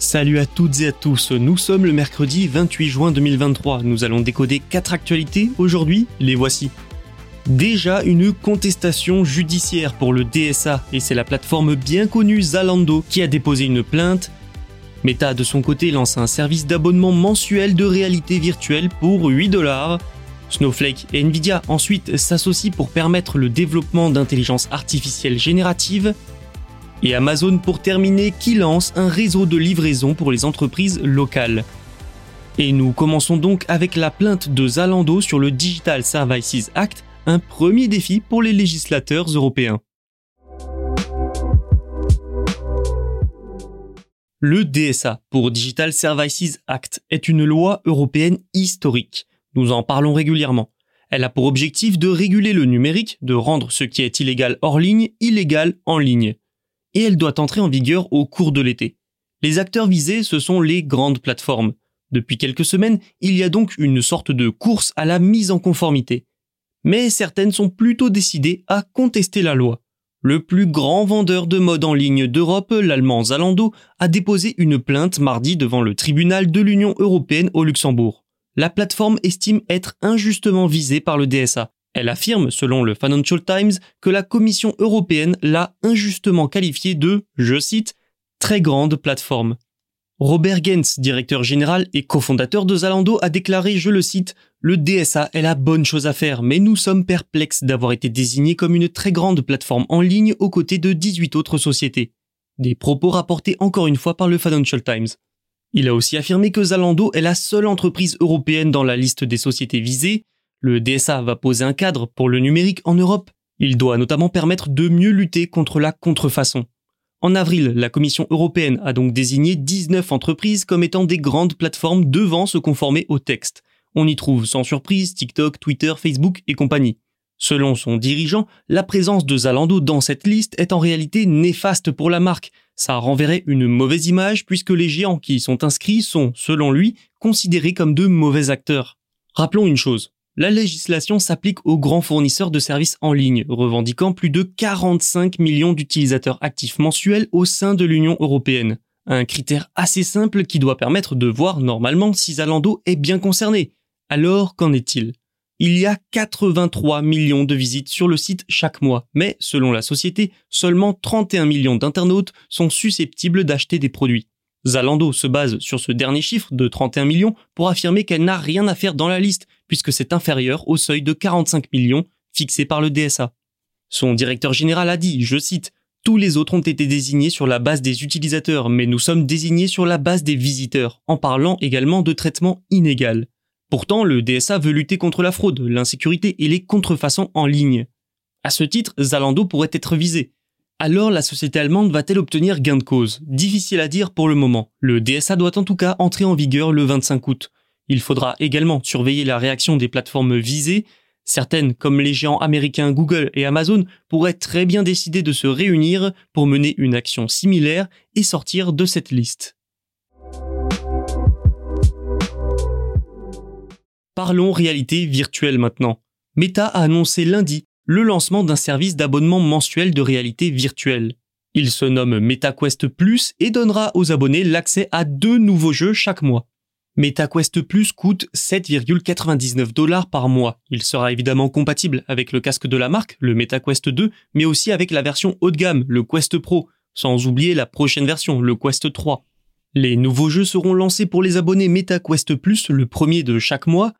[0.00, 3.82] Salut à toutes et à tous, nous sommes le mercredi 28 juin 2023.
[3.82, 5.50] Nous allons décoder 4 actualités.
[5.58, 6.70] Aujourd'hui, les voici.
[7.46, 13.20] Déjà une contestation judiciaire pour le DSA et c'est la plateforme bien connue Zalando qui
[13.20, 14.30] a déposé une plainte.
[15.04, 19.98] Meta de son côté lance un service d'abonnement mensuel de réalité virtuelle pour 8 dollars.
[20.48, 26.14] Snowflake et Nvidia ensuite s'associent pour permettre le développement d'intelligence artificielle générative.
[27.02, 31.64] Et Amazon pour terminer qui lance un réseau de livraison pour les entreprises locales.
[32.58, 37.38] Et nous commençons donc avec la plainte de Zalando sur le Digital Services Act, un
[37.38, 39.80] premier défi pour les législateurs européens.
[44.40, 49.26] Le DSA pour Digital Services Act est une loi européenne historique.
[49.54, 50.70] Nous en parlons régulièrement.
[51.10, 54.78] Elle a pour objectif de réguler le numérique, de rendre ce qui est illégal hors
[54.78, 56.36] ligne illégal en ligne.
[56.94, 58.96] Et elle doit entrer en vigueur au cours de l'été.
[59.42, 61.72] Les acteurs visés, ce sont les grandes plateformes.
[62.10, 65.58] Depuis quelques semaines, il y a donc une sorte de course à la mise en
[65.58, 66.26] conformité.
[66.84, 69.80] Mais certaines sont plutôt décidées à contester la loi.
[70.22, 75.18] Le plus grand vendeur de mode en ligne d'Europe, l'allemand Zalando, a déposé une plainte
[75.18, 78.24] mardi devant le tribunal de l'Union européenne au Luxembourg.
[78.56, 81.72] La plateforme estime être injustement visée par le DSA.
[81.94, 87.58] Elle affirme, selon le Financial Times, que la Commission européenne l'a injustement qualifiée de, je
[87.58, 87.94] cite,
[88.38, 89.56] très grande plateforme.
[90.20, 95.30] Robert Gens, directeur général et cofondateur de Zalando, a déclaré, je le cite, Le DSA
[95.32, 98.90] est la bonne chose à faire, mais nous sommes perplexes d'avoir été désigné comme une
[98.90, 102.12] très grande plateforme en ligne aux côtés de 18 autres sociétés.
[102.58, 105.08] Des propos rapportés encore une fois par le Financial Times.
[105.72, 109.38] Il a aussi affirmé que Zalando est la seule entreprise européenne dans la liste des
[109.38, 110.24] sociétés visées.
[110.62, 113.30] Le DSA va poser un cadre pour le numérique en Europe.
[113.58, 116.66] Il doit notamment permettre de mieux lutter contre la contrefaçon.
[117.22, 122.10] En avril, la Commission européenne a donc désigné 19 entreprises comme étant des grandes plateformes
[122.10, 123.62] devant se conformer au texte.
[123.94, 126.98] On y trouve sans surprise TikTok, Twitter, Facebook et compagnie.
[127.38, 132.10] Selon son dirigeant, la présence de Zalando dans cette liste est en réalité néfaste pour
[132.10, 132.52] la marque.
[132.76, 136.96] Ça renverrait une mauvaise image puisque les géants qui y sont inscrits sont, selon lui,
[137.18, 138.98] considérés comme de mauvais acteurs.
[139.34, 140.12] Rappelons une chose.
[140.36, 145.72] La législation s'applique aux grands fournisseurs de services en ligne, revendiquant plus de 45 millions
[145.72, 148.78] d'utilisateurs actifs mensuels au sein de l'Union européenne.
[149.06, 153.72] Un critère assez simple qui doit permettre de voir normalement si Zalando est bien concerné.
[154.08, 155.14] Alors, qu'en est-il?
[155.58, 159.82] Il y a 83 millions de visites sur le site chaque mois, mais selon la
[159.82, 164.28] société, seulement 31 millions d'internautes sont susceptibles d'acheter des produits.
[164.66, 168.68] Zalando se base sur ce dernier chiffre de 31 millions pour affirmer qu'elle n'a rien
[168.68, 172.80] à faire dans la liste, puisque c'est inférieur au seuil de 45 millions fixé par
[172.80, 173.32] le DSA.
[173.88, 175.70] Son directeur général a dit, je cite,
[176.02, 179.68] tous les autres ont été désignés sur la base des utilisateurs, mais nous sommes désignés
[179.68, 183.28] sur la base des visiteurs, en parlant également de traitement inégal.
[183.70, 187.86] Pourtant, le DSA veut lutter contre la fraude, l'insécurité et les contrefaçons en ligne.
[188.42, 190.32] À ce titre, Zalando pourrait être visé.
[190.80, 193.20] Alors la société allemande va-t-elle obtenir gain de cause?
[193.22, 194.72] Difficile à dire pour le moment.
[194.80, 197.52] Le DSA doit en tout cas entrer en vigueur le 25 août.
[197.90, 200.86] Il faudra également surveiller la réaction des plateformes visées.
[201.24, 206.12] Certaines, comme les géants américains Google et Amazon, pourraient très bien décider de se réunir
[206.32, 209.56] pour mener une action similaire et sortir de cette liste.
[214.14, 216.00] Parlons réalité virtuelle maintenant.
[216.36, 221.14] Meta a annoncé lundi le lancement d'un service d'abonnement mensuel de réalité virtuelle.
[221.54, 226.22] Il se nomme MetaQuest Plus et donnera aux abonnés l'accès à deux nouveaux jeux chaque
[226.22, 226.46] mois.
[226.96, 230.60] MetaQuest Plus coûte 7,99 dollars par mois.
[230.70, 234.72] Il sera évidemment compatible avec le casque de la marque, le MetaQuest 2, mais aussi
[234.72, 236.68] avec la version haut de gamme, le Quest Pro.
[236.92, 239.24] sans oublier la prochaine version, le Quest 3.
[239.74, 243.92] Les nouveaux jeux seront lancés pour les abonnés MetaQuest Plus le premier de chaque mois.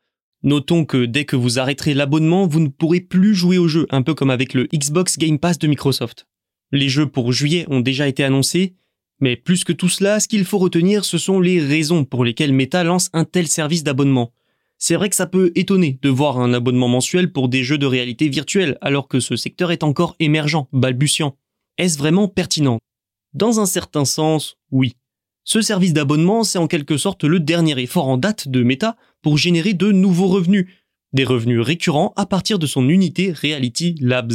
[0.42, 4.02] Notons que dès que vous arrêterez l'abonnement, vous ne pourrez plus jouer au jeu, un
[4.02, 6.26] peu comme avec le Xbox Game Pass de Microsoft.
[6.72, 8.74] Les jeux pour juillet ont déjà été annoncés,
[9.20, 12.52] mais plus que tout cela, ce qu'il faut retenir, ce sont les raisons pour lesquelles
[12.52, 14.32] Meta lance un tel service d'abonnement.
[14.78, 17.84] C'est vrai que ça peut étonner de voir un abonnement mensuel pour des jeux de
[17.84, 21.36] réalité virtuelle alors que ce secteur est encore émergent, balbutiant.
[21.76, 22.78] Est-ce vraiment pertinent?
[23.34, 24.96] Dans un certain sens, oui.
[25.44, 29.36] Ce service d'abonnement, c'est en quelque sorte le dernier effort en date de Meta pour
[29.36, 30.66] générer de nouveaux revenus,
[31.12, 34.32] des revenus récurrents à partir de son unité Reality Labs.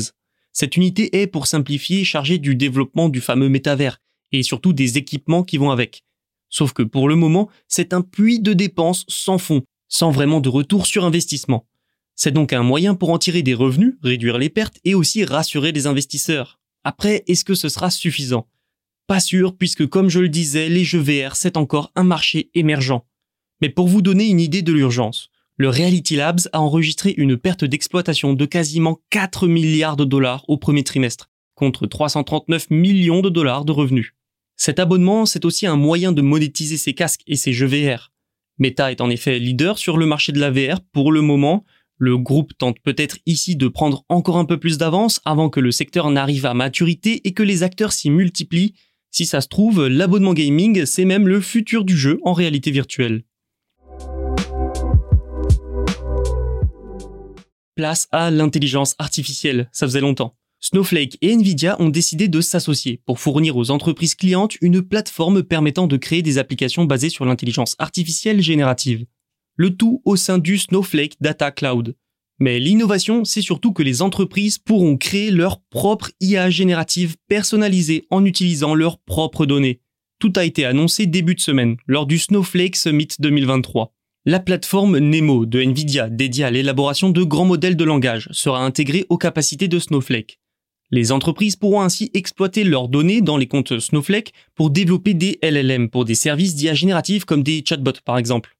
[0.51, 3.97] Cette unité est, pour simplifier, chargée du développement du fameux métavers
[4.39, 6.03] et surtout des équipements qui vont avec.
[6.49, 10.49] Sauf que pour le moment, c'est un puits de dépenses sans fond, sans vraiment de
[10.49, 11.67] retour sur investissement.
[12.15, 15.71] C'est donc un moyen pour en tirer des revenus, réduire les pertes et aussi rassurer
[15.71, 16.59] les investisseurs.
[16.83, 18.47] Après, est-ce que ce sera suffisant?
[19.07, 23.01] Pas sûr, puisque comme je le disais, les jeux VR, c'est encore un marché émergent.
[23.61, 27.63] Mais pour vous donner une idée de l'urgence, le Reality Labs a enregistré une perte
[27.63, 33.63] d'exploitation de quasiment 4 milliards de dollars au premier trimestre, contre 339 millions de dollars
[33.63, 34.14] de revenus.
[34.57, 38.11] Cet abonnement, c'est aussi un moyen de monétiser ses casques et ses jeux VR.
[38.57, 41.65] Meta est en effet leader sur le marché de la VR pour le moment.
[41.97, 45.71] Le groupe tente peut-être ici de prendre encore un peu plus d'avance avant que le
[45.71, 48.73] secteur n'arrive à maturité et que les acteurs s'y multiplient.
[49.11, 53.23] Si ça se trouve, l'abonnement gaming, c'est même le futur du jeu en réalité virtuelle.
[57.75, 60.37] Place à l'intelligence artificielle, ça faisait longtemps.
[60.61, 65.87] Snowflake et Nvidia ont décidé de s'associer pour fournir aux entreprises clientes une plateforme permettant
[65.87, 69.05] de créer des applications basées sur l'intelligence artificielle générative.
[69.57, 71.95] Le tout au sein du Snowflake Data Cloud.
[72.39, 78.25] Mais l'innovation, c'est surtout que les entreprises pourront créer leur propre IA générative personnalisée en
[78.25, 79.81] utilisant leurs propres données.
[80.19, 83.93] Tout a été annoncé début de semaine, lors du Snowflake Summit 2023.
[84.25, 89.05] La plateforme Nemo de Nvidia dédiée à l'élaboration de grands modèles de langage sera intégrée
[89.09, 90.39] aux capacités de Snowflake.
[90.91, 95.89] Les entreprises pourront ainsi exploiter leurs données dans les comptes Snowflake pour développer des LLM
[95.89, 98.55] pour des services d'IA génératifs comme des chatbots par exemple.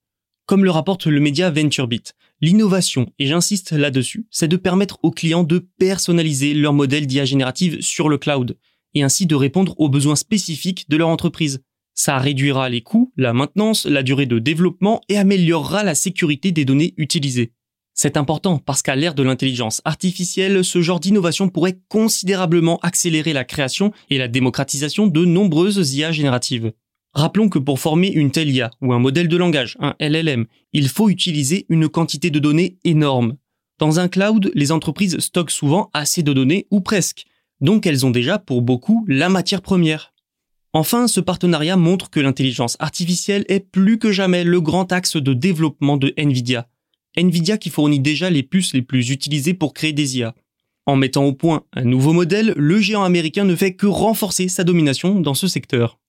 [0.48, 5.44] Comme le rapporte le média VentureBeat, l'innovation, et j'insiste là-dessus, c'est de permettre aux clients
[5.44, 8.58] de personnaliser leur modèle d'IA générative sur le cloud,
[8.94, 11.62] et ainsi de répondre aux besoins spécifiques de leur entreprise.
[11.96, 16.66] Ça réduira les coûts, la maintenance, la durée de développement et améliorera la sécurité des
[16.66, 17.54] données utilisées.
[17.98, 23.46] C'est important parce qu'à l'ère de l'intelligence artificielle, ce genre d'innovation pourrait considérablement accélérer la
[23.46, 26.74] création et la démocratisation de nombreuses IA génératives.
[27.14, 30.90] Rappelons que pour former une telle IA ou un modèle de langage, un LLM, il
[30.90, 33.38] faut utiliser une quantité de données énorme.
[33.80, 37.24] Dans un cloud, les entreprises stockent souvent assez de données ou presque,
[37.62, 40.14] donc elles ont déjà pour beaucoup la matière première.
[40.74, 45.34] Enfin, ce partenariat montre que l'intelligence artificielle est plus que jamais le grand axe de
[45.34, 46.68] développement de Nvidia.
[47.18, 50.36] Nvidia qui fournit déjà les puces les plus utilisées pour créer des IA.
[50.86, 54.64] En mettant au point un nouveau modèle, le géant américain ne fait que renforcer sa
[54.64, 56.00] domination dans ce secteur.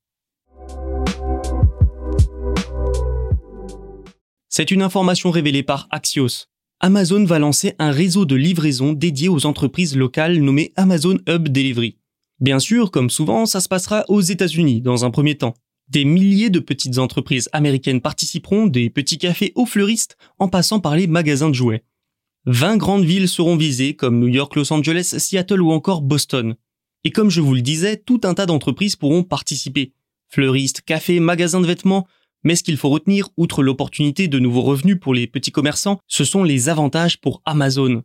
[4.48, 6.46] C'est une information révélée par Axios.
[6.80, 11.96] Amazon va lancer un réseau de livraison dédié aux entreprises locales nommé Amazon Hub Delivery.
[12.40, 15.54] Bien sûr, comme souvent, ça se passera aux États-Unis dans un premier temps.
[15.88, 20.96] Des milliers de petites entreprises américaines participeront, des petits cafés aux fleuristes en passant par
[20.96, 21.84] les magasins de jouets.
[22.46, 26.56] 20 grandes villes seront visées comme New York, Los Angeles, Seattle ou encore Boston.
[27.04, 29.92] Et comme je vous le disais, tout un tas d'entreprises pourront participer.
[30.28, 32.06] Fleuristes, cafés, magasins de vêtements.
[32.42, 36.24] Mais ce qu'il faut retenir, outre l'opportunité de nouveaux revenus pour les petits commerçants, ce
[36.24, 38.02] sont les avantages pour Amazon.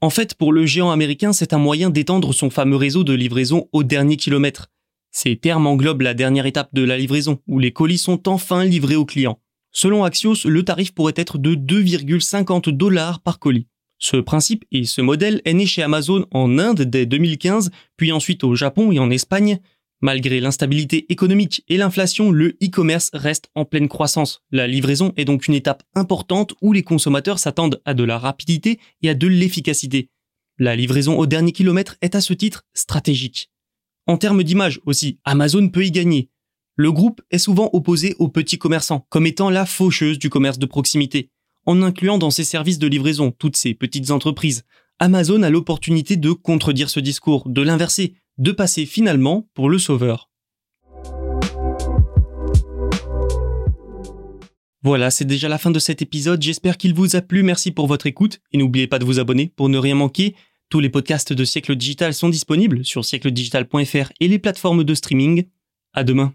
[0.00, 3.68] En fait, pour le géant américain, c'est un moyen d'étendre son fameux réseau de livraison
[3.72, 4.68] au dernier kilomètre.
[5.16, 8.96] Ces termes englobent la dernière étape de la livraison, où les colis sont enfin livrés
[8.96, 9.40] aux clients.
[9.72, 13.66] Selon Axios, le tarif pourrait être de 2,50 dollars par colis.
[13.98, 18.44] Ce principe et ce modèle est né chez Amazon en Inde dès 2015, puis ensuite
[18.44, 19.58] au Japon et en Espagne.
[20.02, 24.42] Malgré l'instabilité économique et l'inflation, le e-commerce reste en pleine croissance.
[24.50, 28.80] La livraison est donc une étape importante où les consommateurs s'attendent à de la rapidité
[29.00, 30.10] et à de l'efficacité.
[30.58, 33.48] La livraison au dernier kilomètre est à ce titre stratégique.
[34.08, 36.30] En termes d'image aussi, Amazon peut y gagner.
[36.76, 40.66] Le groupe est souvent opposé aux petits commerçants, comme étant la faucheuse du commerce de
[40.66, 41.30] proximité.
[41.64, 44.64] En incluant dans ses services de livraison toutes ces petites entreprises,
[45.00, 50.30] Amazon a l'opportunité de contredire ce discours, de l'inverser, de passer finalement pour le sauveur.
[54.84, 57.88] Voilà, c'est déjà la fin de cet épisode, j'espère qu'il vous a plu, merci pour
[57.88, 60.36] votre écoute, et n'oubliez pas de vous abonner pour ne rien manquer.
[60.68, 65.46] Tous les podcasts de Siècle Digital sont disponibles sur siècledigital.fr et les plateformes de streaming.
[65.92, 66.34] À demain.